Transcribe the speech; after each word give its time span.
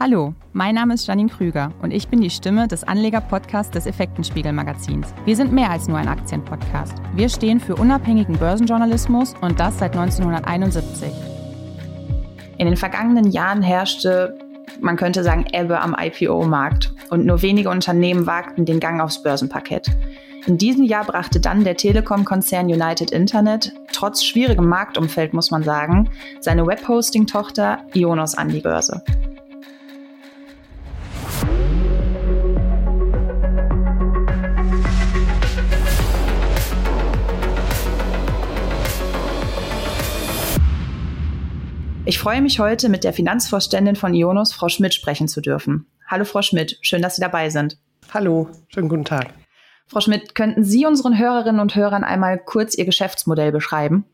Hallo, 0.00 0.34
mein 0.52 0.74
Name 0.74 0.94
ist 0.94 1.06
Janine 1.06 1.28
Krüger 1.28 1.70
und 1.80 1.92
ich 1.92 2.08
bin 2.08 2.20
die 2.20 2.28
Stimme 2.28 2.66
des 2.66 2.82
Anleger-Podcasts 2.82 3.70
des 3.70 3.86
Effektenspiegel-Magazins. 3.86 5.14
Wir 5.24 5.36
sind 5.36 5.52
mehr 5.52 5.70
als 5.70 5.86
nur 5.86 5.96
ein 5.96 6.08
Aktienpodcast. 6.08 6.94
Wir 7.14 7.28
stehen 7.28 7.60
für 7.60 7.76
unabhängigen 7.76 8.36
Börsenjournalismus 8.36 9.34
und 9.40 9.60
das 9.60 9.78
seit 9.78 9.96
1971. 9.96 11.12
In 12.58 12.66
den 12.66 12.76
vergangenen 12.76 13.30
Jahren 13.30 13.62
herrschte, 13.62 14.36
man 14.80 14.96
könnte 14.96 15.22
sagen, 15.22 15.46
Ebbe 15.52 15.80
am 15.80 15.94
IPO-Markt 15.96 16.92
und 17.10 17.24
nur 17.24 17.40
wenige 17.42 17.70
Unternehmen 17.70 18.26
wagten 18.26 18.64
den 18.64 18.80
Gang 18.80 19.00
aufs 19.00 19.22
Börsenparkett. 19.22 19.92
In 20.46 20.58
diesem 20.58 20.84
Jahr 20.84 21.04
brachte 21.04 21.38
dann 21.38 21.62
der 21.62 21.76
Telekom-Konzern 21.76 22.66
United 22.66 23.12
Internet, 23.12 23.72
trotz 23.92 24.24
schwierigem 24.24 24.68
Marktumfeld 24.68 25.32
muss 25.34 25.52
man 25.52 25.62
sagen, 25.62 26.10
seine 26.40 26.66
Webhosting-Tochter 26.66 27.78
Ionos 27.94 28.34
an 28.34 28.48
die 28.48 28.60
Börse. 28.60 29.04
Freue 42.24 42.40
mich 42.40 42.58
heute 42.58 42.88
mit 42.88 43.04
der 43.04 43.12
Finanzvorständin 43.12 43.96
von 43.96 44.14
Ionos, 44.14 44.54
Frau 44.54 44.70
Schmidt, 44.70 44.94
sprechen 44.94 45.28
zu 45.28 45.42
dürfen. 45.42 45.84
Hallo, 46.06 46.24
Frau 46.24 46.40
Schmidt, 46.40 46.78
schön, 46.80 47.02
dass 47.02 47.16
Sie 47.16 47.20
dabei 47.20 47.50
sind. 47.50 47.76
Hallo, 48.14 48.48
schönen 48.68 48.88
guten 48.88 49.04
Tag. 49.04 49.34
Frau 49.86 50.00
Schmidt, 50.00 50.34
könnten 50.34 50.64
Sie 50.64 50.86
unseren 50.86 51.18
Hörerinnen 51.18 51.60
und 51.60 51.76
Hörern 51.76 52.02
einmal 52.02 52.38
kurz 52.38 52.76
Ihr 52.76 52.86
Geschäftsmodell 52.86 53.52
beschreiben? 53.52 54.06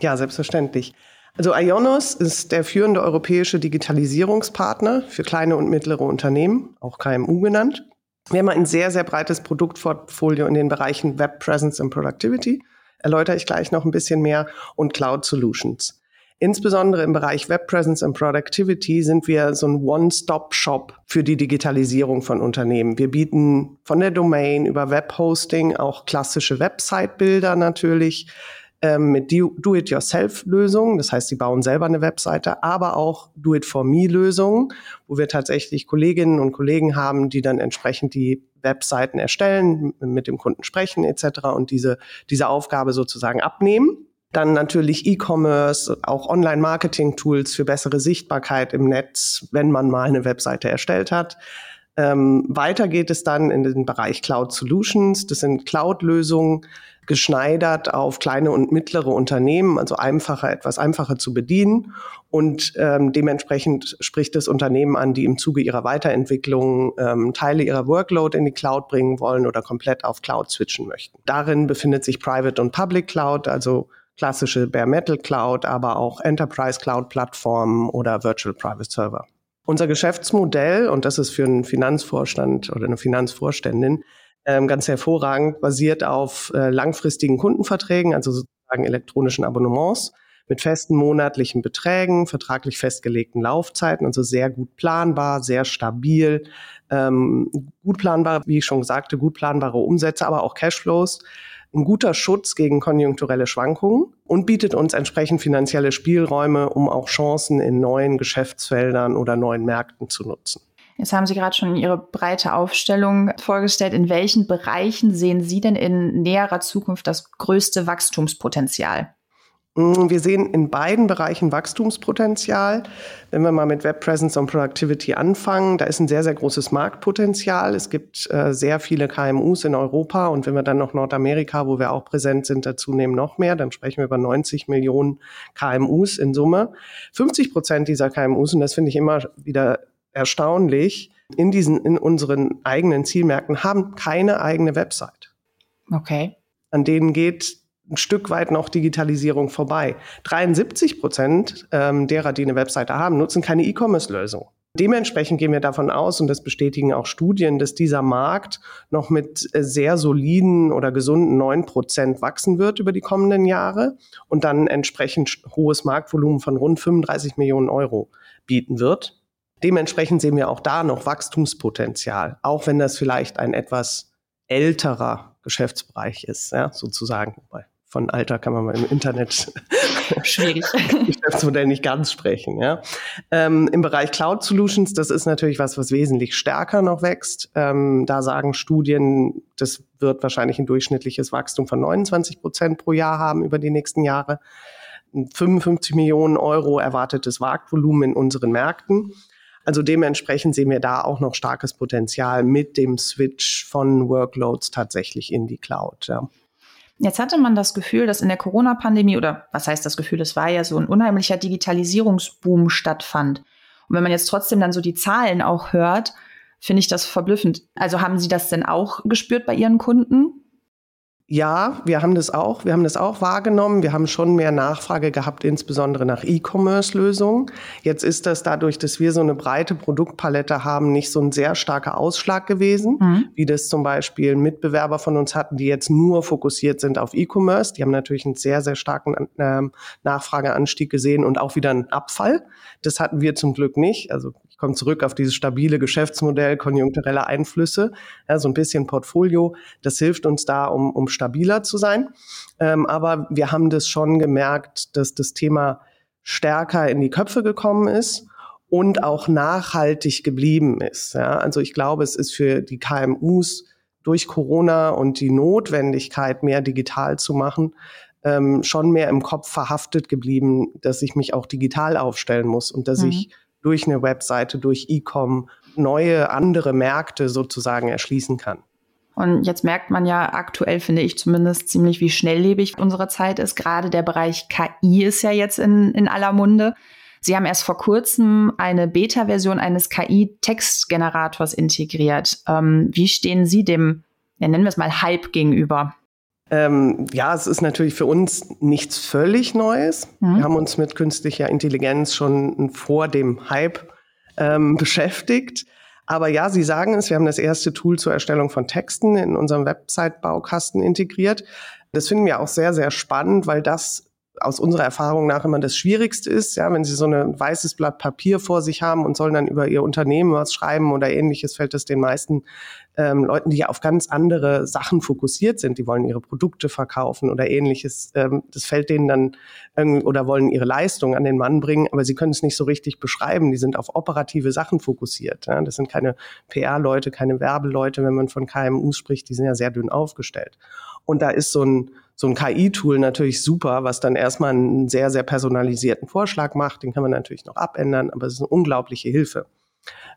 Ja, 0.00 0.18
selbstverständlich. 0.18 0.92
Also 1.38 1.54
Ionos 1.54 2.12
ist 2.12 2.52
der 2.52 2.62
führende 2.62 3.02
europäische 3.02 3.58
Digitalisierungspartner 3.58 5.04
für 5.08 5.22
kleine 5.22 5.56
und 5.56 5.70
mittlere 5.70 6.02
Unternehmen, 6.02 6.76
auch 6.80 6.98
KMU 6.98 7.40
genannt. 7.40 7.86
Wir 8.28 8.40
haben 8.40 8.50
ein 8.50 8.66
sehr, 8.66 8.90
sehr 8.90 9.04
breites 9.04 9.40
Produktportfolio 9.40 10.46
in 10.46 10.52
den 10.52 10.68
Bereichen 10.68 11.18
Web 11.18 11.40
Presence 11.40 11.80
and 11.80 11.90
Productivity, 11.90 12.62
erläutere 12.98 13.36
ich 13.36 13.46
gleich 13.46 13.72
noch 13.72 13.86
ein 13.86 13.92
bisschen 13.92 14.20
mehr, 14.20 14.46
und 14.74 14.92
Cloud 14.92 15.24
Solutions. 15.24 16.02
Insbesondere 16.38 17.02
im 17.02 17.14
Bereich 17.14 17.48
Web 17.48 17.66
Presence 17.66 18.02
and 18.02 18.14
Productivity 18.14 19.02
sind 19.02 19.26
wir 19.26 19.54
so 19.54 19.66
ein 19.68 19.82
One-Stop-Shop 19.82 20.92
für 21.06 21.24
die 21.24 21.38
Digitalisierung 21.38 22.20
von 22.20 22.42
Unternehmen. 22.42 22.98
Wir 22.98 23.10
bieten 23.10 23.78
von 23.84 24.00
der 24.00 24.10
Domain 24.10 24.66
über 24.66 24.90
Webhosting 24.90 25.76
auch 25.76 26.04
klassische 26.04 26.60
Website-Bilder 26.60 27.56
natürlich 27.56 28.30
ähm, 28.82 29.12
mit 29.12 29.32
Do-it-yourself-Lösungen. 29.32 30.98
Das 30.98 31.10
heißt, 31.10 31.28
sie 31.28 31.36
bauen 31.36 31.62
selber 31.62 31.86
eine 31.86 32.02
Webseite, 32.02 32.62
aber 32.62 32.98
auch 32.98 33.30
Do-it-for-me-Lösungen, 33.36 34.68
wo 35.06 35.16
wir 35.16 35.28
tatsächlich 35.28 35.86
Kolleginnen 35.86 36.40
und 36.40 36.52
Kollegen 36.52 36.96
haben, 36.96 37.30
die 37.30 37.40
dann 37.40 37.58
entsprechend 37.58 38.12
die 38.12 38.46
Webseiten 38.60 39.18
erstellen, 39.18 39.94
mit 40.00 40.26
dem 40.26 40.36
Kunden 40.36 40.64
sprechen 40.64 41.04
etc. 41.04 41.46
und 41.54 41.70
diese, 41.70 41.96
diese 42.28 42.48
Aufgabe 42.48 42.92
sozusagen 42.92 43.40
abnehmen. 43.40 44.06
Dann 44.36 44.52
natürlich 44.52 45.06
E-Commerce, 45.06 45.96
auch 46.02 46.28
Online-Marketing-Tools 46.28 47.54
für 47.54 47.64
bessere 47.64 47.98
Sichtbarkeit 47.98 48.74
im 48.74 48.86
Netz, 48.86 49.48
wenn 49.50 49.70
man 49.70 49.88
mal 49.88 50.02
eine 50.02 50.26
Webseite 50.26 50.68
erstellt 50.68 51.10
hat. 51.10 51.38
Ähm, 51.96 52.44
weiter 52.50 52.86
geht 52.86 53.08
es 53.08 53.24
dann 53.24 53.50
in 53.50 53.62
den 53.62 53.86
Bereich 53.86 54.20
Cloud 54.20 54.52
Solutions. 54.52 55.26
Das 55.26 55.40
sind 55.40 55.64
Cloud-Lösungen, 55.64 56.66
geschneidert 57.06 57.94
auf 57.94 58.18
kleine 58.18 58.50
und 58.50 58.72
mittlere 58.72 59.06
Unternehmen, 59.06 59.78
also 59.78 59.96
einfacher, 59.96 60.52
etwas 60.52 60.78
einfacher 60.78 61.16
zu 61.16 61.32
bedienen. 61.32 61.94
Und 62.28 62.74
ähm, 62.76 63.14
dementsprechend 63.14 63.96
spricht 64.00 64.34
das 64.34 64.48
Unternehmen 64.48 64.96
an, 64.96 65.14
die 65.14 65.24
im 65.24 65.38
Zuge 65.38 65.62
ihrer 65.62 65.82
Weiterentwicklung 65.82 66.92
ähm, 66.98 67.32
Teile 67.32 67.62
ihrer 67.62 67.86
Workload 67.86 68.36
in 68.36 68.44
die 68.44 68.52
Cloud 68.52 68.88
bringen 68.88 69.18
wollen 69.18 69.46
oder 69.46 69.62
komplett 69.62 70.04
auf 70.04 70.20
Cloud 70.20 70.50
switchen 70.50 70.86
möchten. 70.86 71.18
Darin 71.24 71.66
befindet 71.66 72.04
sich 72.04 72.20
Private 72.20 72.60
und 72.60 72.72
Public 72.72 73.06
Cloud, 73.06 73.48
also 73.48 73.88
klassische 74.16 74.66
Bare 74.66 74.86
Metal 74.86 75.18
Cloud, 75.18 75.64
aber 75.64 75.96
auch 75.96 76.20
Enterprise 76.20 76.80
Cloud 76.80 77.08
Plattformen 77.08 77.90
oder 77.90 78.24
Virtual 78.24 78.54
Private 78.54 78.90
Server. 78.90 79.26
Unser 79.66 79.86
Geschäftsmodell, 79.86 80.88
und 80.88 81.04
das 81.04 81.18
ist 81.18 81.30
für 81.30 81.44
einen 81.44 81.64
Finanzvorstand 81.64 82.70
oder 82.70 82.86
eine 82.86 82.96
Finanzvorständin 82.96 84.04
ähm, 84.44 84.68
ganz 84.68 84.86
hervorragend, 84.86 85.60
basiert 85.60 86.04
auf 86.04 86.52
äh, 86.54 86.70
langfristigen 86.70 87.36
Kundenverträgen, 87.36 88.14
also 88.14 88.30
sozusagen 88.30 88.84
elektronischen 88.84 89.44
Abonnements 89.44 90.12
mit 90.48 90.60
festen 90.60 90.94
monatlichen 90.94 91.62
Beträgen, 91.62 92.28
vertraglich 92.28 92.78
festgelegten 92.78 93.42
Laufzeiten, 93.42 94.06
also 94.06 94.22
sehr 94.22 94.48
gut 94.48 94.76
planbar, 94.76 95.42
sehr 95.42 95.64
stabil, 95.64 96.44
ähm, 96.90 97.50
gut 97.82 97.98
planbar, 97.98 98.42
wie 98.46 98.58
ich 98.58 98.64
schon 98.64 98.84
sagte, 98.84 99.18
gut 99.18 99.34
planbare 99.34 99.78
Umsätze, 99.78 100.26
aber 100.26 100.44
auch 100.44 100.54
Cashflows 100.54 101.24
ein 101.76 101.84
guter 101.84 102.14
Schutz 102.14 102.54
gegen 102.54 102.80
konjunkturelle 102.80 103.46
Schwankungen 103.46 104.12
und 104.24 104.46
bietet 104.46 104.74
uns 104.74 104.94
entsprechend 104.94 105.40
finanzielle 105.40 105.92
Spielräume, 105.92 106.70
um 106.70 106.88
auch 106.88 107.06
Chancen 107.06 107.60
in 107.60 107.80
neuen 107.80 108.18
Geschäftsfeldern 108.18 109.16
oder 109.16 109.36
neuen 109.36 109.64
Märkten 109.64 110.08
zu 110.08 110.26
nutzen. 110.26 110.62
Jetzt 110.98 111.12
haben 111.12 111.26
Sie 111.26 111.34
gerade 111.34 111.54
schon 111.54 111.76
Ihre 111.76 111.98
breite 111.98 112.54
Aufstellung 112.54 113.30
vorgestellt. 113.38 113.92
In 113.92 114.08
welchen 114.08 114.46
Bereichen 114.46 115.14
sehen 115.14 115.42
Sie 115.42 115.60
denn 115.60 115.76
in 115.76 116.22
näherer 116.22 116.60
Zukunft 116.60 117.06
das 117.06 117.30
größte 117.32 117.86
Wachstumspotenzial? 117.86 119.14
Mm, 119.76 120.08
wir 120.08 120.20
sehen 120.20 120.52
in 120.52 120.70
beiden 120.70 121.06
Bereichen 121.06 121.52
Wachstumspotenzial. 121.52 122.82
Wenn 123.30 123.42
wir 123.42 123.52
mal 123.52 123.66
mit 123.66 123.84
Web 123.84 124.00
Presence 124.00 124.36
und 124.36 124.46
Productivity 124.46 125.14
anfangen, 125.14 125.76
da 125.78 125.84
ist 125.84 126.00
ein 126.00 126.08
sehr, 126.08 126.22
sehr 126.22 126.34
großes 126.34 126.72
Marktpotenzial. 126.72 127.74
Es 127.74 127.90
gibt 127.90 128.28
äh, 128.30 128.54
sehr 128.54 128.80
viele 128.80 129.06
KMUs 129.06 129.64
in 129.64 129.74
Europa 129.74 130.28
und 130.28 130.46
wenn 130.46 130.54
wir 130.54 130.62
dann 130.62 130.78
noch 130.78 130.94
Nordamerika, 130.94 131.66
wo 131.66 131.78
wir 131.78 131.92
auch 131.92 132.06
präsent 132.06 132.46
sind, 132.46 132.64
dazu 132.64 132.94
nehmen 132.94 133.14
noch 133.14 133.36
mehr, 133.36 133.54
dann 133.54 133.70
sprechen 133.70 133.98
wir 133.98 134.06
über 134.06 134.18
90 134.18 134.66
Millionen 134.66 135.20
KMUs 135.54 136.16
in 136.18 136.32
Summe. 136.32 136.72
50 137.12 137.52
Prozent 137.52 137.88
dieser 137.88 138.08
KMUs, 138.08 138.54
und 138.54 138.60
das 138.60 138.72
finde 138.72 138.88
ich 138.88 138.96
immer 138.96 139.20
wieder 139.36 139.80
erstaunlich, 140.12 141.10
in 141.36 141.50
diesen, 141.50 141.84
in 141.84 141.98
unseren 141.98 142.60
eigenen 142.64 143.04
Zielmärkten 143.04 143.62
haben 143.62 143.94
keine 143.94 144.40
eigene 144.40 144.74
Website. 144.74 145.34
Okay. 145.90 146.36
An 146.70 146.84
denen 146.84 147.12
geht 147.12 147.65
ein 147.90 147.96
Stück 147.96 148.30
weit 148.30 148.50
noch 148.50 148.68
Digitalisierung 148.68 149.48
vorbei. 149.48 149.96
73 150.24 151.00
Prozent 151.00 151.68
ähm, 151.72 152.06
derer, 152.06 152.32
die 152.32 152.42
eine 152.42 152.54
Webseite 152.54 152.94
haben, 152.94 153.18
nutzen 153.18 153.42
keine 153.42 153.64
E-Commerce-Lösung. 153.64 154.48
Dementsprechend 154.78 155.38
gehen 155.38 155.52
wir 155.52 155.60
davon 155.60 155.90
aus, 155.90 156.20
und 156.20 156.26
das 156.26 156.42
bestätigen 156.42 156.92
auch 156.92 157.06
Studien, 157.06 157.58
dass 157.58 157.74
dieser 157.74 158.02
Markt 158.02 158.60
noch 158.90 159.08
mit 159.08 159.48
äh, 159.52 159.62
sehr 159.62 159.96
soliden 159.96 160.70
oder 160.70 160.92
gesunden 160.92 161.38
9 161.38 161.64
Prozent 161.64 162.20
wachsen 162.20 162.58
wird 162.58 162.78
über 162.78 162.92
die 162.92 163.00
kommenden 163.00 163.46
Jahre 163.46 163.96
und 164.28 164.44
dann 164.44 164.66
entsprechend 164.66 165.38
hohes 165.54 165.84
Marktvolumen 165.84 166.40
von 166.40 166.56
rund 166.56 166.78
35 166.78 167.38
Millionen 167.38 167.70
Euro 167.70 168.10
bieten 168.46 168.78
wird. 168.78 169.18
Dementsprechend 169.62 170.20
sehen 170.20 170.36
wir 170.36 170.50
auch 170.50 170.60
da 170.60 170.84
noch 170.84 171.06
Wachstumspotenzial, 171.06 172.38
auch 172.42 172.66
wenn 172.66 172.78
das 172.78 172.98
vielleicht 172.98 173.38
ein 173.38 173.54
etwas 173.54 174.12
älterer 174.46 175.36
Geschäftsbereich 175.42 176.24
ist, 176.24 176.52
ja, 176.52 176.70
sozusagen 176.72 177.42
von 177.96 178.10
Alter 178.10 178.38
kann 178.38 178.52
man 178.52 178.66
mal 178.66 178.76
im 178.76 178.84
Internet 178.90 179.50
schwierig 180.22 180.66
Geschäftsmodell 181.06 181.66
nicht 181.66 181.82
ganz 181.82 182.12
sprechen. 182.12 182.60
Ja. 182.60 182.82
Ähm, 183.30 183.70
Im 183.72 183.80
Bereich 183.80 184.10
Cloud 184.10 184.44
Solutions, 184.44 184.92
das 184.92 185.08
ist 185.08 185.24
natürlich 185.24 185.58
was, 185.58 185.78
was 185.78 185.92
wesentlich 185.92 186.34
stärker 186.34 186.82
noch 186.82 187.00
wächst. 187.00 187.50
Ähm, 187.54 188.04
da 188.04 188.20
sagen 188.20 188.52
Studien, 188.52 189.42
das 189.56 189.82
wird 189.98 190.22
wahrscheinlich 190.22 190.58
ein 190.58 190.66
durchschnittliches 190.66 191.32
Wachstum 191.32 191.66
von 191.66 191.80
29 191.80 192.42
Prozent 192.42 192.76
pro 192.76 192.92
Jahr 192.92 193.18
haben 193.18 193.42
über 193.42 193.58
die 193.58 193.70
nächsten 193.70 194.04
Jahre. 194.04 194.40
55 195.14 195.94
Millionen 195.94 196.36
Euro 196.36 196.78
erwartetes 196.78 197.40
Marktvolumen 197.40 198.10
in 198.10 198.14
unseren 198.14 198.50
Märkten. 198.50 199.14
Also 199.64 199.80
dementsprechend 199.80 200.54
sehen 200.54 200.68
wir 200.68 200.80
da 200.80 201.00
auch 201.00 201.20
noch 201.20 201.34
starkes 201.34 201.72
Potenzial 201.72 202.42
mit 202.42 202.76
dem 202.76 202.98
Switch 202.98 203.64
von 203.64 204.10
Workloads 204.10 204.70
tatsächlich 204.70 205.32
in 205.32 205.46
die 205.46 205.56
Cloud. 205.56 206.08
Ja. 206.08 206.28
Jetzt 206.98 207.18
hatte 207.18 207.36
man 207.36 207.54
das 207.54 207.74
Gefühl, 207.74 208.06
dass 208.06 208.22
in 208.22 208.28
der 208.28 208.38
Corona-Pandemie, 208.38 209.16
oder 209.16 209.48
was 209.52 209.68
heißt 209.68 209.84
das 209.84 209.96
Gefühl, 209.96 210.20
es 210.20 210.34
war 210.34 210.48
ja 210.48 210.64
so 210.64 210.78
ein 210.78 210.86
unheimlicher 210.86 211.36
Digitalisierungsboom 211.36 212.70
stattfand. 212.70 213.40
Und 213.88 213.96
wenn 213.96 214.02
man 214.02 214.12
jetzt 214.12 214.26
trotzdem 214.26 214.60
dann 214.60 214.72
so 214.72 214.80
die 214.80 214.94
Zahlen 214.94 215.42
auch 215.42 215.72
hört, 215.72 216.14
finde 216.58 216.80
ich 216.80 216.88
das 216.88 217.04
verblüffend. 217.04 217.62
Also 217.74 218.00
haben 218.00 218.18
Sie 218.18 218.28
das 218.28 218.48
denn 218.48 218.64
auch 218.64 219.00
gespürt 219.04 219.44
bei 219.46 219.54
Ihren 219.54 219.78
Kunden? 219.78 220.45
Ja, 221.28 221.82
wir 221.84 222.02
haben 222.02 222.14
das 222.14 222.30
auch. 222.30 222.64
Wir 222.64 222.72
haben 222.72 222.84
das 222.84 222.96
auch 222.96 223.20
wahrgenommen. 223.20 223.82
Wir 223.82 223.92
haben 223.92 224.06
schon 224.06 224.36
mehr 224.36 224.52
Nachfrage 224.52 225.10
gehabt, 225.10 225.42
insbesondere 225.42 226.06
nach 226.06 226.22
E-Commerce-Lösungen. 226.22 227.46
Jetzt 227.82 228.04
ist 228.04 228.26
das 228.26 228.44
dadurch, 228.44 228.78
dass 228.78 229.00
wir 229.00 229.10
so 229.10 229.22
eine 229.22 229.34
breite 229.34 229.74
Produktpalette 229.74 230.62
haben, 230.62 230.92
nicht 230.92 231.10
so 231.10 231.20
ein 231.20 231.32
sehr 231.32 231.56
starker 231.56 231.98
Ausschlag 231.98 232.46
gewesen, 232.46 232.98
mhm. 233.00 233.24
wie 233.34 233.44
das 233.44 233.68
zum 233.68 233.82
Beispiel 233.82 234.36
Mitbewerber 234.36 235.00
von 235.00 235.16
uns 235.16 235.34
hatten, 235.34 235.56
die 235.56 235.66
jetzt 235.66 235.90
nur 235.90 236.22
fokussiert 236.22 236.80
sind 236.80 236.96
auf 236.96 237.12
E-Commerce. 237.12 237.74
Die 237.74 237.82
haben 237.82 237.90
natürlich 237.90 238.24
einen 238.24 238.36
sehr, 238.36 238.62
sehr 238.62 238.76
starken 238.76 239.28
äh, 239.36 239.62
Nachfrageanstieg 240.04 240.90
gesehen 240.90 241.24
und 241.24 241.40
auch 241.40 241.56
wieder 241.56 241.70
einen 241.70 241.88
Abfall. 241.90 242.46
Das 242.82 243.00
hatten 243.00 243.20
wir 243.20 243.34
zum 243.34 243.52
Glück 243.52 243.76
nicht. 243.76 244.12
Also 244.12 244.32
Ich 244.56 244.58
komme 244.58 244.72
zurück 244.72 245.02
auf 245.02 245.14
dieses 245.14 245.34
stabile 245.34 245.78
Geschäftsmodell, 245.78 246.56
konjunkturelle 246.56 247.26
Einflüsse, 247.26 247.92
ja, 248.26 248.38
so 248.38 248.48
ein 248.48 248.54
bisschen 248.54 248.86
Portfolio. 248.86 249.54
Das 249.82 249.98
hilft 249.98 250.24
uns 250.24 250.46
da, 250.46 250.64
um, 250.64 250.92
um 250.92 251.08
stabiler 251.08 251.62
zu 251.62 251.76
sein. 251.76 252.08
Ähm, 252.58 252.86
aber 252.86 253.26
wir 253.28 253.52
haben 253.52 253.68
das 253.68 253.86
schon 253.86 254.18
gemerkt, 254.18 254.96
dass 254.96 255.12
das 255.12 255.34
Thema 255.34 255.82
stärker 256.22 256.88
in 256.88 257.02
die 257.02 257.10
Köpfe 257.10 257.42
gekommen 257.42 257.86
ist 257.86 258.28
und 258.70 259.04
auch 259.04 259.28
nachhaltig 259.28 260.24
geblieben 260.24 260.80
ist. 260.80 261.12
Ja, 261.12 261.36
also 261.36 261.60
ich 261.60 261.74
glaube, 261.74 262.02
es 262.02 262.16
ist 262.16 262.34
für 262.34 262.62
die 262.62 262.78
KMUs 262.78 263.66
durch 264.04 264.26
Corona 264.26 264.88
und 264.88 265.20
die 265.20 265.30
Notwendigkeit, 265.30 266.42
mehr 266.42 266.62
digital 266.62 267.18
zu 267.18 267.34
machen, 267.34 267.74
ähm, 268.24 268.62
schon 268.62 268.90
mehr 268.90 269.10
im 269.10 269.22
Kopf 269.22 269.50
verhaftet 269.50 270.08
geblieben, 270.08 270.72
dass 270.80 271.02
ich 271.02 271.14
mich 271.14 271.34
auch 271.34 271.44
digital 271.44 271.98
aufstellen 271.98 272.46
muss 272.46 272.70
und 272.70 272.88
dass 272.88 273.02
mhm. 273.02 273.10
ich 273.10 273.30
durch 273.66 273.88
eine 273.88 274.00
Webseite, 274.00 274.58
durch 274.58 274.86
E-Com 274.88 275.50
neue 275.74 276.30
andere 276.30 276.72
Märkte 276.72 277.28
sozusagen 277.28 277.88
erschließen 277.88 278.36
kann. 278.36 278.58
Und 279.16 279.44
jetzt 279.44 279.64
merkt 279.64 279.90
man 279.90 280.06
ja 280.06 280.32
aktuell, 280.34 280.78
finde 280.78 281.02
ich 281.02 281.18
zumindest, 281.18 281.68
ziemlich 281.68 282.00
wie 282.00 282.10
schnelllebig 282.10 282.78
unsere 282.78 283.08
Zeit 283.08 283.40
ist. 283.40 283.56
Gerade 283.56 283.90
der 283.90 284.02
Bereich 284.02 284.48
KI 284.48 285.04
ist 285.04 285.22
ja 285.22 285.32
jetzt 285.32 285.58
in, 285.58 285.90
in 285.92 286.06
aller 286.06 286.32
Munde. 286.32 286.74
Sie 287.20 287.34
haben 287.34 287.44
erst 287.44 287.64
vor 287.64 287.76
kurzem 287.76 288.52
eine 288.56 288.86
Beta-Version 288.86 289.58
eines 289.58 289.88
KI-Textgenerators 289.88 291.54
integriert. 291.54 292.38
Ähm, 292.46 292.90
wie 292.92 293.08
stehen 293.08 293.46
Sie 293.46 293.64
dem, 293.64 294.04
ja, 294.38 294.46
nennen 294.46 294.62
wir 294.62 294.68
es 294.68 294.76
mal, 294.76 295.02
Hype 295.02 295.32
gegenüber? 295.32 295.94
Ähm, 296.50 297.06
ja, 297.12 297.34
es 297.34 297.46
ist 297.46 297.60
natürlich 297.60 297.94
für 297.94 298.06
uns 298.06 298.46
nichts 298.60 298.98
völlig 298.98 299.54
Neues. 299.54 300.08
Mhm. 300.20 300.36
Wir 300.36 300.44
haben 300.44 300.56
uns 300.56 300.78
mit 300.78 300.94
künstlicher 300.94 301.48
Intelligenz 301.48 302.14
schon 302.14 302.70
vor 302.70 303.08
dem 303.08 303.50
Hype 303.50 303.92
ähm, 304.36 304.76
beschäftigt. 304.78 305.66
Aber 306.06 306.28
ja, 306.28 306.48
Sie 306.50 306.62
sagen 306.62 306.94
es, 306.94 307.10
wir 307.10 307.16
haben 307.16 307.26
das 307.26 307.38
erste 307.38 307.72
Tool 307.72 307.98
zur 307.98 308.12
Erstellung 308.12 308.48
von 308.48 308.68
Texten 308.68 309.16
in 309.16 309.36
unserem 309.36 309.66
Website-Baukasten 309.66 310.80
integriert. 310.80 311.42
Das 311.92 312.06
finden 312.06 312.26
wir 312.26 312.38
auch 312.40 312.48
sehr, 312.48 312.72
sehr 312.72 312.92
spannend, 312.92 313.48
weil 313.48 313.60
das 313.60 314.05
aus 314.40 314.60
unserer 314.60 314.84
Erfahrung 314.84 315.26
nach 315.26 315.44
immer 315.44 315.58
das 315.58 315.76
Schwierigste 315.76 316.30
ist, 316.30 316.56
ja, 316.56 316.72
wenn 316.72 316.84
Sie 316.84 316.94
so 316.94 317.06
ein 317.06 317.38
weißes 317.38 317.74
Blatt 317.74 317.98
Papier 317.98 318.40
vor 318.40 318.62
sich 318.62 318.82
haben 318.82 319.04
und 319.04 319.16
sollen 319.16 319.34
dann 319.34 319.48
über 319.48 319.68
Ihr 319.68 319.82
Unternehmen 319.82 320.32
was 320.32 320.52
schreiben 320.52 320.92
oder 320.92 321.10
ähnliches, 321.10 321.56
fällt 321.56 321.74
es 321.74 321.84
den 321.84 322.00
meisten 322.00 322.42
ähm, 322.96 323.24
Leuten, 323.24 323.50
die 323.50 323.58
ja 323.58 323.66
auf 323.66 323.80
ganz 323.80 324.08
andere 324.08 324.66
Sachen 324.66 325.02
fokussiert 325.02 325.60
sind, 325.60 325.78
die 325.78 325.86
wollen 325.86 326.04
ihre 326.04 326.20
Produkte 326.20 326.68
verkaufen 326.68 327.30
oder 327.30 327.48
ähnliches, 327.50 328.10
ähm, 328.14 328.42
das 328.52 328.64
fällt 328.64 328.88
denen 328.88 329.06
dann 329.06 329.36
irgendwie 329.76 330.02
oder 330.02 330.26
wollen 330.26 330.50
ihre 330.50 330.64
Leistung 330.64 331.14
an 331.14 331.24
den 331.24 331.36
Mann 331.36 331.60
bringen, 331.60 331.88
aber 331.92 332.04
sie 332.04 332.14
können 332.14 332.32
es 332.32 332.42
nicht 332.42 332.56
so 332.56 332.64
richtig 332.64 332.98
beschreiben. 332.98 333.50
Die 333.50 333.58
sind 333.58 333.78
auf 333.78 333.94
operative 333.94 334.50
Sachen 334.52 334.80
fokussiert. 334.80 335.46
Ja. 335.46 335.60
Das 335.60 335.76
sind 335.76 335.90
keine 335.90 336.16
PR-Leute, 336.48 337.10
keine 337.10 337.38
Werbeleute, 337.38 338.02
wenn 338.02 338.14
man 338.14 338.28
von 338.28 338.46
KMUs 338.46 338.96
spricht, 338.96 339.28
die 339.28 339.34
sind 339.34 339.44
ja 339.44 339.54
sehr 339.54 339.70
dünn 339.70 339.90
aufgestellt. 339.90 340.56
Und 341.04 341.20
da 341.22 341.30
ist 341.30 341.52
so 341.52 341.64
ein 341.64 341.90
so 342.16 342.26
ein 342.26 342.34
KI-Tool 342.34 342.98
natürlich 342.98 343.44
super, 343.44 343.84
was 343.84 344.00
dann 344.00 344.16
erstmal 344.16 344.50
einen 344.50 344.88
sehr, 344.88 345.10
sehr 345.10 345.22
personalisierten 345.22 346.08
Vorschlag 346.08 346.54
macht. 346.54 346.82
Den 346.82 346.92
kann 346.92 347.02
man 347.02 347.12
natürlich 347.12 347.44
noch 347.44 347.56
abändern, 347.56 348.10
aber 348.10 348.26
es 348.26 348.34
ist 348.34 348.40
eine 348.40 348.48
unglaubliche 348.48 349.10
Hilfe. 349.10 349.46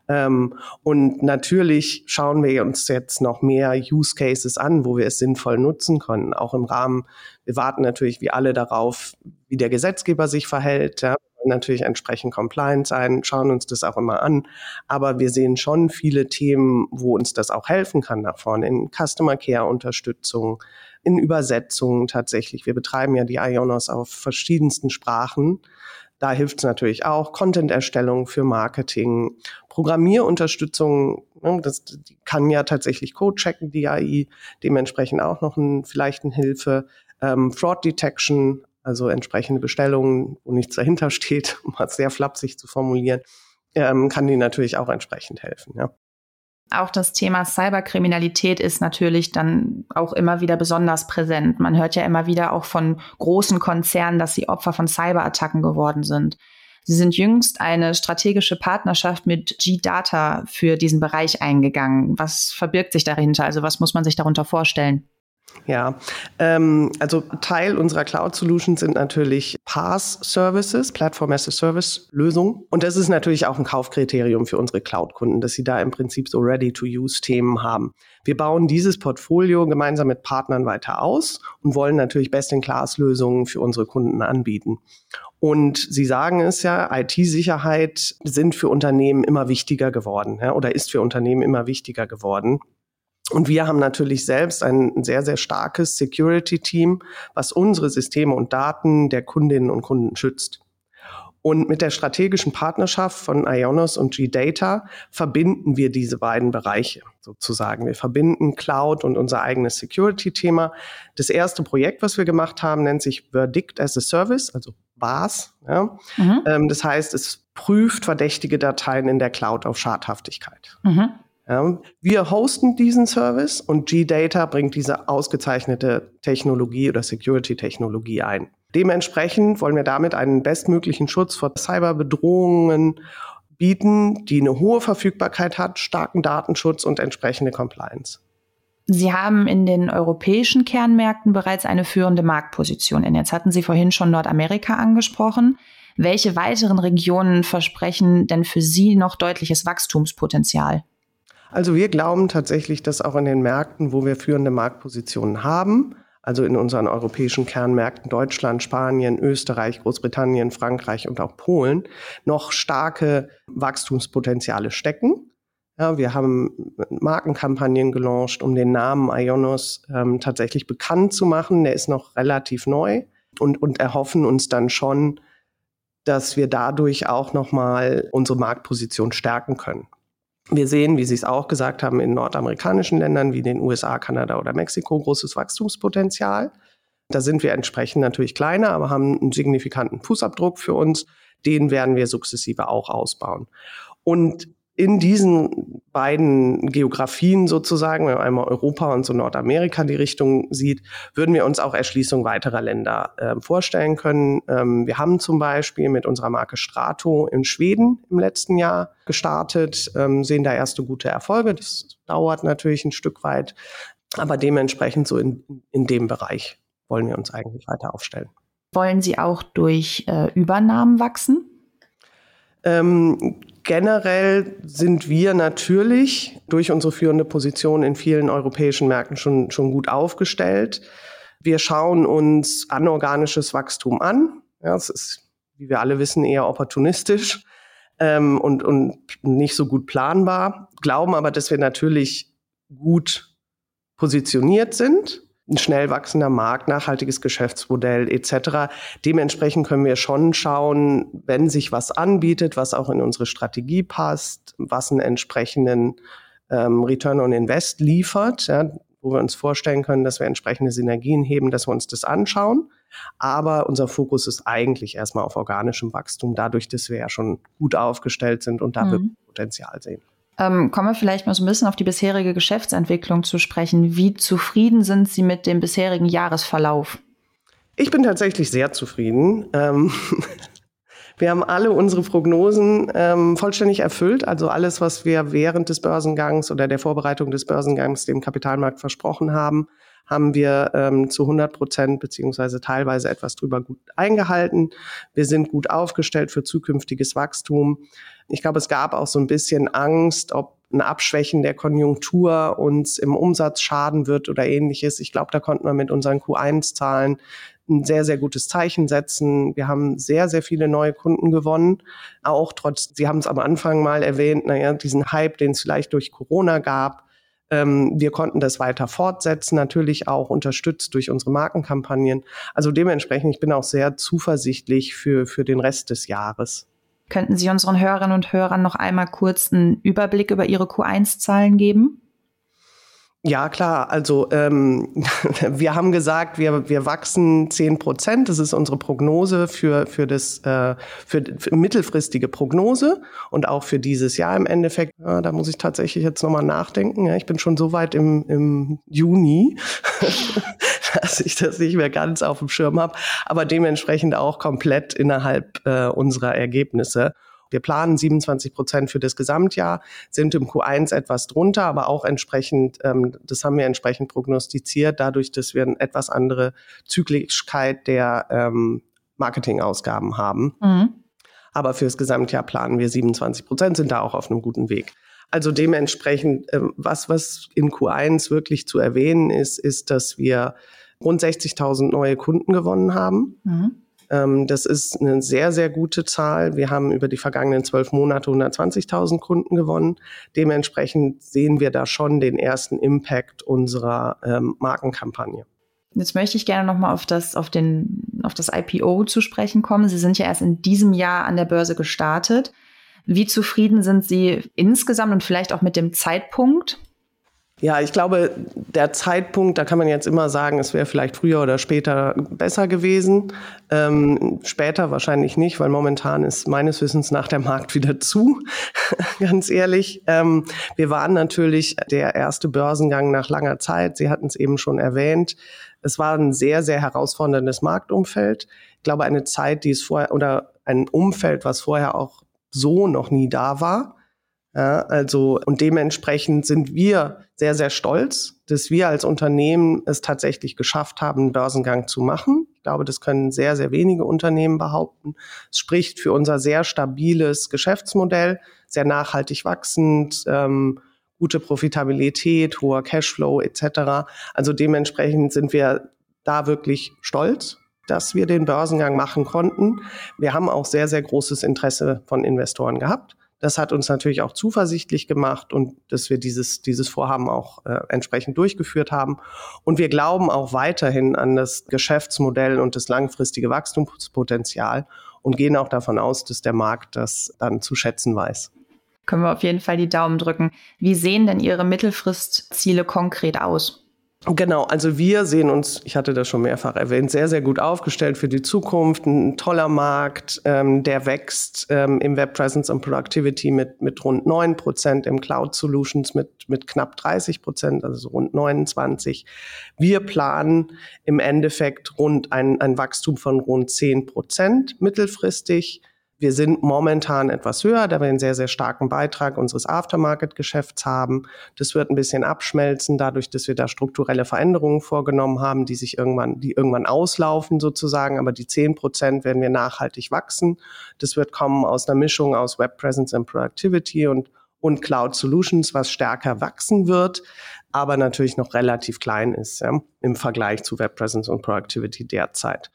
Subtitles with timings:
[0.08, 5.18] Ähm, und natürlich schauen wir uns jetzt noch mehr Use Cases an, wo wir es
[5.18, 6.32] sinnvoll nutzen können.
[6.32, 7.04] Auch im Rahmen,
[7.44, 9.12] wir warten natürlich wie alle darauf,
[9.48, 11.02] wie der Gesetzgeber sich verhält.
[11.02, 14.46] Ja natürlich entsprechend compliant sein, schauen uns das auch immer an.
[14.88, 18.90] Aber wir sehen schon viele Themen, wo uns das auch helfen kann nach vorne in
[18.90, 20.62] Customer Care Unterstützung,
[21.02, 22.66] in Übersetzungen tatsächlich.
[22.66, 25.60] Wir betreiben ja die Ionos auf verschiedensten Sprachen.
[26.18, 27.32] Da hilft es natürlich auch.
[27.32, 29.36] Content-Erstellung für Marketing,
[29.70, 31.82] Programmierunterstützung, ne, das
[32.26, 34.26] kann ja tatsächlich Code checken, die AI,
[34.62, 36.86] dementsprechend auch noch ein, vielleicht eine Hilfe.
[37.22, 42.66] Ähm, Fraud Detection, also entsprechende Bestellungen, wo nichts dahinter steht, um es sehr flapsig zu
[42.66, 43.20] formulieren,
[43.74, 45.74] ähm, kann die natürlich auch entsprechend helfen.
[45.76, 45.90] Ja.
[46.72, 51.58] Auch das Thema Cyberkriminalität ist natürlich dann auch immer wieder besonders präsent.
[51.58, 56.04] Man hört ja immer wieder auch von großen Konzernen, dass sie Opfer von Cyberattacken geworden
[56.04, 56.36] sind.
[56.84, 62.18] Sie sind jüngst eine strategische Partnerschaft mit G-Data für diesen Bereich eingegangen.
[62.18, 63.44] Was verbirgt sich dahinter?
[63.44, 65.08] Also was muss man sich darunter vorstellen?
[65.66, 65.98] Ja,
[66.38, 72.64] ähm, also Teil unserer Cloud Solutions sind natürlich PaaS Services, Platform as a Service Lösungen.
[72.70, 76.28] Und das ist natürlich auch ein Kaufkriterium für unsere Cloud-Kunden, dass sie da im Prinzip
[76.28, 77.92] so Ready-to-Use-Themen haben.
[78.24, 83.86] Wir bauen dieses Portfolio gemeinsam mit Partnern weiter aus und wollen natürlich Best-in-Class-Lösungen für unsere
[83.86, 84.78] Kunden anbieten.
[85.38, 90.90] Und Sie sagen es ja, IT-Sicherheit sind für Unternehmen immer wichtiger geworden ja, oder ist
[90.90, 92.60] für Unternehmen immer wichtiger geworden.
[93.30, 97.00] Und wir haben natürlich selbst ein sehr, sehr starkes Security-Team,
[97.34, 100.60] was unsere Systeme und Daten der Kundinnen und Kunden schützt.
[101.42, 107.86] Und mit der strategischen Partnerschaft von Ionos und G-Data verbinden wir diese beiden Bereiche sozusagen.
[107.86, 110.72] Wir verbinden Cloud und unser eigenes Security-Thema.
[111.16, 115.54] Das erste Projekt, was wir gemacht haben, nennt sich Verdict as a Service, also BAS.
[115.66, 115.96] Ja.
[116.18, 116.42] Mhm.
[116.44, 120.76] Ähm, das heißt, es prüft verdächtige Dateien in der Cloud auf Schadhaftigkeit.
[120.82, 121.10] Mhm.
[121.50, 128.50] Ja, wir hosten diesen Service und G-Data bringt diese ausgezeichnete Technologie oder Security-Technologie ein.
[128.72, 133.00] Dementsprechend wollen wir damit einen bestmöglichen Schutz vor Cyberbedrohungen
[133.58, 138.20] bieten, die eine hohe Verfügbarkeit hat, starken Datenschutz und entsprechende Compliance.
[138.86, 143.04] Sie haben in den europäischen Kernmärkten bereits eine führende Marktposition.
[143.04, 145.58] Und jetzt hatten Sie vorhin schon Nordamerika angesprochen.
[145.96, 150.84] Welche weiteren Regionen versprechen denn für Sie noch deutliches Wachstumspotenzial?
[151.52, 156.44] Also wir glauben tatsächlich, dass auch in den Märkten, wo wir führende Marktpositionen haben, also
[156.44, 161.84] in unseren europäischen Kernmärkten Deutschland, Spanien, Österreich, Großbritannien, Frankreich und auch Polen,
[162.24, 165.32] noch starke Wachstumspotenziale stecken.
[165.78, 171.64] Ja, wir haben Markenkampagnen gelauncht, um den Namen Ionos ähm, tatsächlich bekannt zu machen.
[171.64, 173.04] Der ist noch relativ neu
[173.38, 175.20] und, und erhoffen uns dann schon,
[176.04, 179.88] dass wir dadurch auch nochmal unsere Marktposition stärken können.
[180.52, 184.38] Wir sehen, wie Sie es auch gesagt haben, in nordamerikanischen Ländern wie den USA, Kanada
[184.38, 186.50] oder Mexiko großes Wachstumspotenzial.
[187.08, 191.06] Da sind wir entsprechend natürlich kleiner, aber haben einen signifikanten Fußabdruck für uns.
[191.46, 193.46] Den werden wir sukzessive auch ausbauen.
[194.02, 194.48] Und
[194.80, 200.82] in diesen beiden Geografien sozusagen, wenn man einmal Europa und so Nordamerika die Richtung sieht,
[201.14, 204.40] würden wir uns auch Erschließung weiterer Länder äh, vorstellen können.
[204.48, 209.92] Ähm, wir haben zum Beispiel mit unserer Marke Strato in Schweden im letzten Jahr gestartet,
[209.96, 211.54] ähm, sehen da erste gute Erfolge.
[211.54, 213.54] Das dauert natürlich ein Stück weit,
[214.16, 216.58] aber dementsprechend so in, in dem Bereich
[216.88, 218.30] wollen wir uns eigentlich weiter aufstellen.
[218.72, 221.44] Wollen Sie auch durch äh, Übernahmen wachsen?
[222.64, 229.70] Ähm, generell sind wir natürlich durch unsere führende Position in vielen europäischen Märkten schon, schon
[229.70, 230.82] gut aufgestellt.
[231.38, 234.42] Wir schauen uns anorganisches Wachstum an.
[234.60, 237.44] Ja, das ist, wie wir alle wissen, eher opportunistisch
[238.00, 240.68] ähm, und, und nicht so gut planbar.
[240.82, 242.34] Glauben aber, dass wir natürlich
[242.76, 243.36] gut
[243.96, 248.72] positioniert sind ein schnell wachsender Markt, nachhaltiges Geschäftsmodell etc.
[249.04, 254.54] Dementsprechend können wir schon schauen, wenn sich was anbietet, was auch in unsere Strategie passt,
[254.58, 255.96] was einen entsprechenden
[256.50, 258.70] ähm, Return on Invest liefert, ja,
[259.02, 262.70] wo wir uns vorstellen können, dass wir entsprechende Synergien heben, dass wir uns das anschauen.
[263.18, 267.74] Aber unser Fokus ist eigentlich erstmal auf organischem Wachstum, dadurch, dass wir ja schon gut
[267.74, 269.16] aufgestellt sind und da mhm.
[269.26, 270.02] Potenzial sehen.
[270.38, 273.96] Ähm, kommen wir vielleicht mal so ein bisschen auf die bisherige Geschäftsentwicklung zu sprechen.
[273.96, 276.98] Wie zufrieden sind Sie mit dem bisherigen Jahresverlauf?
[277.76, 279.48] Ich bin tatsächlich sehr zufrieden.
[279.52, 279.92] Ähm,
[281.18, 284.26] wir haben alle unsere Prognosen ähm, vollständig erfüllt.
[284.26, 289.32] Also alles, was wir während des Börsengangs oder der Vorbereitung des Börsengangs dem Kapitalmarkt versprochen
[289.32, 289.68] haben,
[290.10, 294.70] haben wir ähm, zu 100 Prozent beziehungsweise teilweise etwas drüber gut eingehalten.
[295.14, 297.78] Wir sind gut aufgestellt für zukünftiges Wachstum.
[298.28, 302.98] Ich glaube, es gab auch so ein bisschen Angst, ob ein Abschwächen der Konjunktur uns
[302.98, 305.00] im Umsatz schaden wird oder ähnliches.
[305.00, 307.18] Ich glaube, da konnten wir mit unseren Q1-Zahlen
[307.68, 309.56] ein sehr, sehr gutes Zeichen setzen.
[309.56, 311.82] Wir haben sehr, sehr viele neue Kunden gewonnen.
[312.22, 315.92] Auch trotz, Sie haben es am Anfang mal erwähnt, naja, diesen Hype, den es vielleicht
[315.92, 317.04] durch Corona gab.
[317.50, 322.24] Ähm, wir konnten das weiter fortsetzen, natürlich auch unterstützt durch unsere Markenkampagnen.
[322.54, 326.68] Also dementsprechend, ich bin auch sehr zuversichtlich für, für den Rest des Jahres.
[327.08, 332.00] Könnten Sie unseren Hörerinnen und Hörern noch einmal kurz einen Überblick über Ihre Q1-Zahlen geben?
[333.22, 333.90] Ja, klar.
[333.90, 334.88] Also ähm,
[335.46, 338.30] wir haben gesagt, wir, wir wachsen zehn Prozent.
[338.30, 340.74] Das ist unsere Prognose für, für, das, äh,
[341.06, 344.94] für, für mittelfristige Prognose und auch für dieses Jahr im Endeffekt.
[344.98, 347.06] Ja, da muss ich tatsächlich jetzt nochmal nachdenken.
[347.06, 349.58] Ja, ich bin schon so weit im, im Juni,
[351.02, 352.94] dass ich das nicht mehr ganz auf dem Schirm habe,
[353.26, 357.12] aber dementsprechend auch komplett innerhalb äh, unserer Ergebnisse.
[357.50, 362.78] Wir planen 27 Prozent für das Gesamtjahr, sind im Q1 etwas drunter, aber auch entsprechend,
[362.84, 366.54] ähm, das haben wir entsprechend prognostiziert, dadurch, dass wir eine etwas andere
[366.86, 368.82] Zyklischkeit der ähm,
[369.16, 370.54] Marketingausgaben haben.
[370.60, 370.94] Mhm.
[371.52, 374.94] Aber fürs Gesamtjahr planen wir 27 Prozent, sind da auch auf einem guten Weg.
[375.30, 380.54] Also dementsprechend, ähm, was, was in Q1 wirklich zu erwähnen ist, ist, dass wir
[381.02, 383.40] rund 60.000 neue Kunden gewonnen haben.
[383.44, 383.82] Mhm.
[384.10, 386.56] Ähm, das ist eine sehr, sehr gute Zahl.
[386.56, 389.96] Wir haben über die vergangenen zwölf Monate 120.000 Kunden gewonnen.
[390.36, 395.46] Dementsprechend sehen wir da schon den ersten Impact unserer ähm, Markenkampagne.
[395.94, 399.88] Jetzt möchte ich gerne nochmal auf das, auf, den, auf das IPO zu sprechen kommen.
[399.88, 402.52] Sie sind ja erst in diesem Jahr an der Börse gestartet.
[403.06, 406.78] Wie zufrieden sind Sie insgesamt und vielleicht auch mit dem Zeitpunkt?
[407.60, 411.42] Ja, ich glaube, der Zeitpunkt, da kann man jetzt immer sagen, es wäre vielleicht früher
[411.42, 413.34] oder später besser gewesen.
[413.70, 418.40] Ähm, später wahrscheinlich nicht, weil momentan ist meines Wissens nach der Markt wieder zu,
[419.20, 420.02] ganz ehrlich.
[420.06, 423.98] Ähm, wir waren natürlich der erste Börsengang nach langer Zeit.
[423.98, 425.36] Sie hatten es eben schon erwähnt.
[425.82, 428.46] Es war ein sehr, sehr herausforderndes Marktumfeld.
[428.78, 433.10] Ich glaube, eine Zeit, die es vorher, oder ein Umfeld, was vorher auch so noch
[433.10, 433.96] nie da war.
[434.54, 440.56] Ja, also, und dementsprechend sind wir sehr, sehr stolz, dass wir als Unternehmen es tatsächlich
[440.56, 442.48] geschafft haben, einen Börsengang zu machen.
[442.56, 445.14] Ich glaube, das können sehr, sehr wenige Unternehmen behaupten.
[445.52, 450.80] Es spricht für unser sehr stabiles Geschäftsmodell, sehr nachhaltig wachsend, ähm,
[451.20, 454.08] gute Profitabilität, hoher Cashflow etc.
[454.34, 455.90] Also dementsprechend sind wir
[456.24, 459.80] da wirklich stolz dass wir den Börsengang machen konnten.
[460.16, 463.16] Wir haben auch sehr, sehr großes Interesse von Investoren gehabt.
[463.40, 467.80] Das hat uns natürlich auch zuversichtlich gemacht und dass wir dieses, dieses Vorhaben auch äh,
[467.88, 469.18] entsprechend durchgeführt haben.
[469.64, 474.86] Und wir glauben auch weiterhin an das Geschäftsmodell und das langfristige Wachstumspotenzial
[475.22, 478.52] und gehen auch davon aus, dass der Markt das dann zu schätzen weiß.
[479.06, 480.52] Können wir auf jeden Fall die Daumen drücken.
[480.78, 483.79] Wie sehen denn Ihre Mittelfristziele konkret aus?
[484.26, 488.18] Genau, also wir sehen uns, ich hatte das schon mehrfach erwähnt, sehr, sehr gut aufgestellt
[488.18, 489.06] für die Zukunft.
[489.06, 494.26] Ein toller Markt, ähm, der wächst ähm, im Web Presence und Productivity mit, mit rund
[494.26, 499.24] neun Prozent, im Cloud Solutions mit, mit knapp 30 Prozent, also rund 29.
[499.78, 500.72] Wir planen
[501.04, 505.80] im Endeffekt rund ein, ein Wachstum von rund zehn Prozent mittelfristig.
[506.20, 511.22] Wir sind momentan etwas höher, da wir einen sehr, sehr starken Beitrag unseres Aftermarket-Geschäfts haben.
[511.56, 515.96] Das wird ein bisschen abschmelzen, dadurch, dass wir da strukturelle Veränderungen vorgenommen haben, die sich
[515.96, 518.18] irgendwann, die irgendwann auslaufen sozusagen.
[518.18, 520.58] Aber die 10 Prozent werden wir nachhaltig wachsen.
[520.98, 525.72] Das wird kommen aus einer Mischung aus Web Presence and Productivity und und Cloud Solutions,
[525.72, 527.22] was stärker wachsen wird,
[527.72, 532.70] aber natürlich noch relativ klein ist ja, im Vergleich zu Web Presence und Productivity derzeit.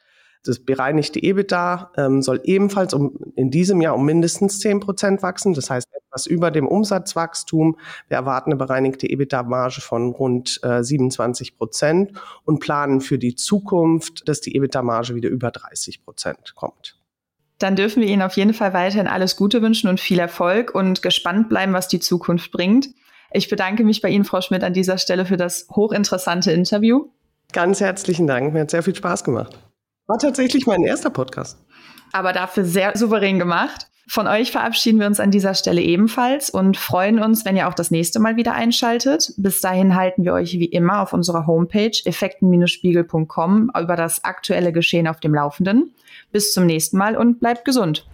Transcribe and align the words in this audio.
Das 0.46 0.60
bereinigte 0.60 1.20
EBITDA 1.20 1.92
ähm, 1.98 2.22
soll 2.22 2.40
ebenfalls 2.44 2.94
um, 2.94 3.18
in 3.36 3.50
diesem 3.50 3.82
Jahr 3.82 3.96
um 3.96 4.06
mindestens 4.06 4.60
10 4.60 4.80
Prozent 4.80 5.24
wachsen. 5.24 5.54
Das 5.54 5.70
heißt 5.70 5.88
etwas 5.96 6.28
über 6.28 6.52
dem 6.52 6.68
Umsatzwachstum. 6.68 7.78
Wir 8.08 8.18
erwarten 8.18 8.52
eine 8.52 8.58
bereinigte 8.58 9.08
EBITDA-Marge 9.08 9.82
von 9.82 10.12
rund 10.12 10.60
äh, 10.64 10.84
27 10.84 11.58
Prozent 11.58 12.12
und 12.44 12.60
planen 12.60 13.02
für 13.02 13.18
die 13.18 13.36
Zukunft, 13.36 14.28
dass 14.28 14.40
die 14.40 14.56
EBITDA-Marge 14.56 15.16
wieder 15.16 15.30
über 15.30 15.52
30 15.52 16.04
Prozent 16.04 16.54
kommt. 16.56 16.98
Dann 17.58 17.76
dürfen 17.76 18.02
wir 18.02 18.10
Ihnen 18.10 18.22
auf 18.22 18.36
jeden 18.36 18.54
Fall 18.54 18.74
weiterhin 18.74 19.08
alles 19.08 19.36
Gute 19.36 19.62
wünschen 19.62 19.90
und 19.90 20.00
viel 20.00 20.20
Erfolg 20.20 20.76
und 20.76 21.02
gespannt 21.02 21.50
bleiben, 21.50 21.74
was 21.74 21.88
die 21.88 22.00
Zukunft 22.00 22.52
bringt. 22.52 22.90
Ich 23.32 23.50
bedanke 23.50 23.84
mich 23.84 24.02
bei 24.02 24.10
Ihnen, 24.10 24.26
Frau 24.26 24.42
Schmidt, 24.42 24.64
an 24.64 24.74
dieser 24.74 24.98
Stelle 24.98 25.26
für 25.26 25.38
das 25.38 25.68
hochinteressante 25.72 26.52
Interview. 26.52 27.10
Ganz 27.52 27.80
herzlichen 27.80 28.28
Dank. 28.28 28.54
Mir 28.54 28.62
hat 28.62 28.72
sehr 28.72 28.84
viel 28.84 28.96
Spaß 28.96 29.24
gemacht. 29.24 29.58
War 30.08 30.18
tatsächlich 30.20 30.68
mein 30.68 30.84
erster 30.84 31.10
Podcast. 31.10 31.58
Aber 32.12 32.32
dafür 32.34 32.64
sehr 32.64 32.96
souverän 32.96 33.40
gemacht. 33.40 33.88
Von 34.08 34.28
euch 34.28 34.52
verabschieden 34.52 35.00
wir 35.00 35.08
uns 35.08 35.20
an 35.20 35.32
dieser 35.32 35.56
Stelle 35.56 35.82
ebenfalls 35.82 36.52
und 36.52 36.78
freuen 36.78 37.20
uns, 37.20 37.44
wenn 37.44 37.58
ihr 37.58 37.68
auch 37.68 37.74
das 37.74 37.90
nächste 37.90 38.20
Mal 38.20 38.36
wieder 38.36 38.54
einschaltet. 38.54 39.34
Bis 39.38 39.62
dahin 39.62 39.96
halten 39.96 40.24
wir 40.24 40.34
euch 40.34 40.54
wie 40.60 40.66
immer 40.66 41.02
auf 41.02 41.12
unserer 41.12 41.48
Homepage 41.48 41.98
effekten-spiegel.com 42.06 43.72
über 43.76 43.96
das 43.96 44.24
aktuelle 44.24 44.72
Geschehen 44.72 45.08
auf 45.08 45.20
dem 45.20 45.34
Laufenden. 45.34 45.96
Bis 46.32 46.54
zum 46.54 46.68
nächsten 46.68 46.98
Mal 46.98 47.18
und 47.18 47.40
bleibt 47.40 47.66
gesund. 47.66 48.06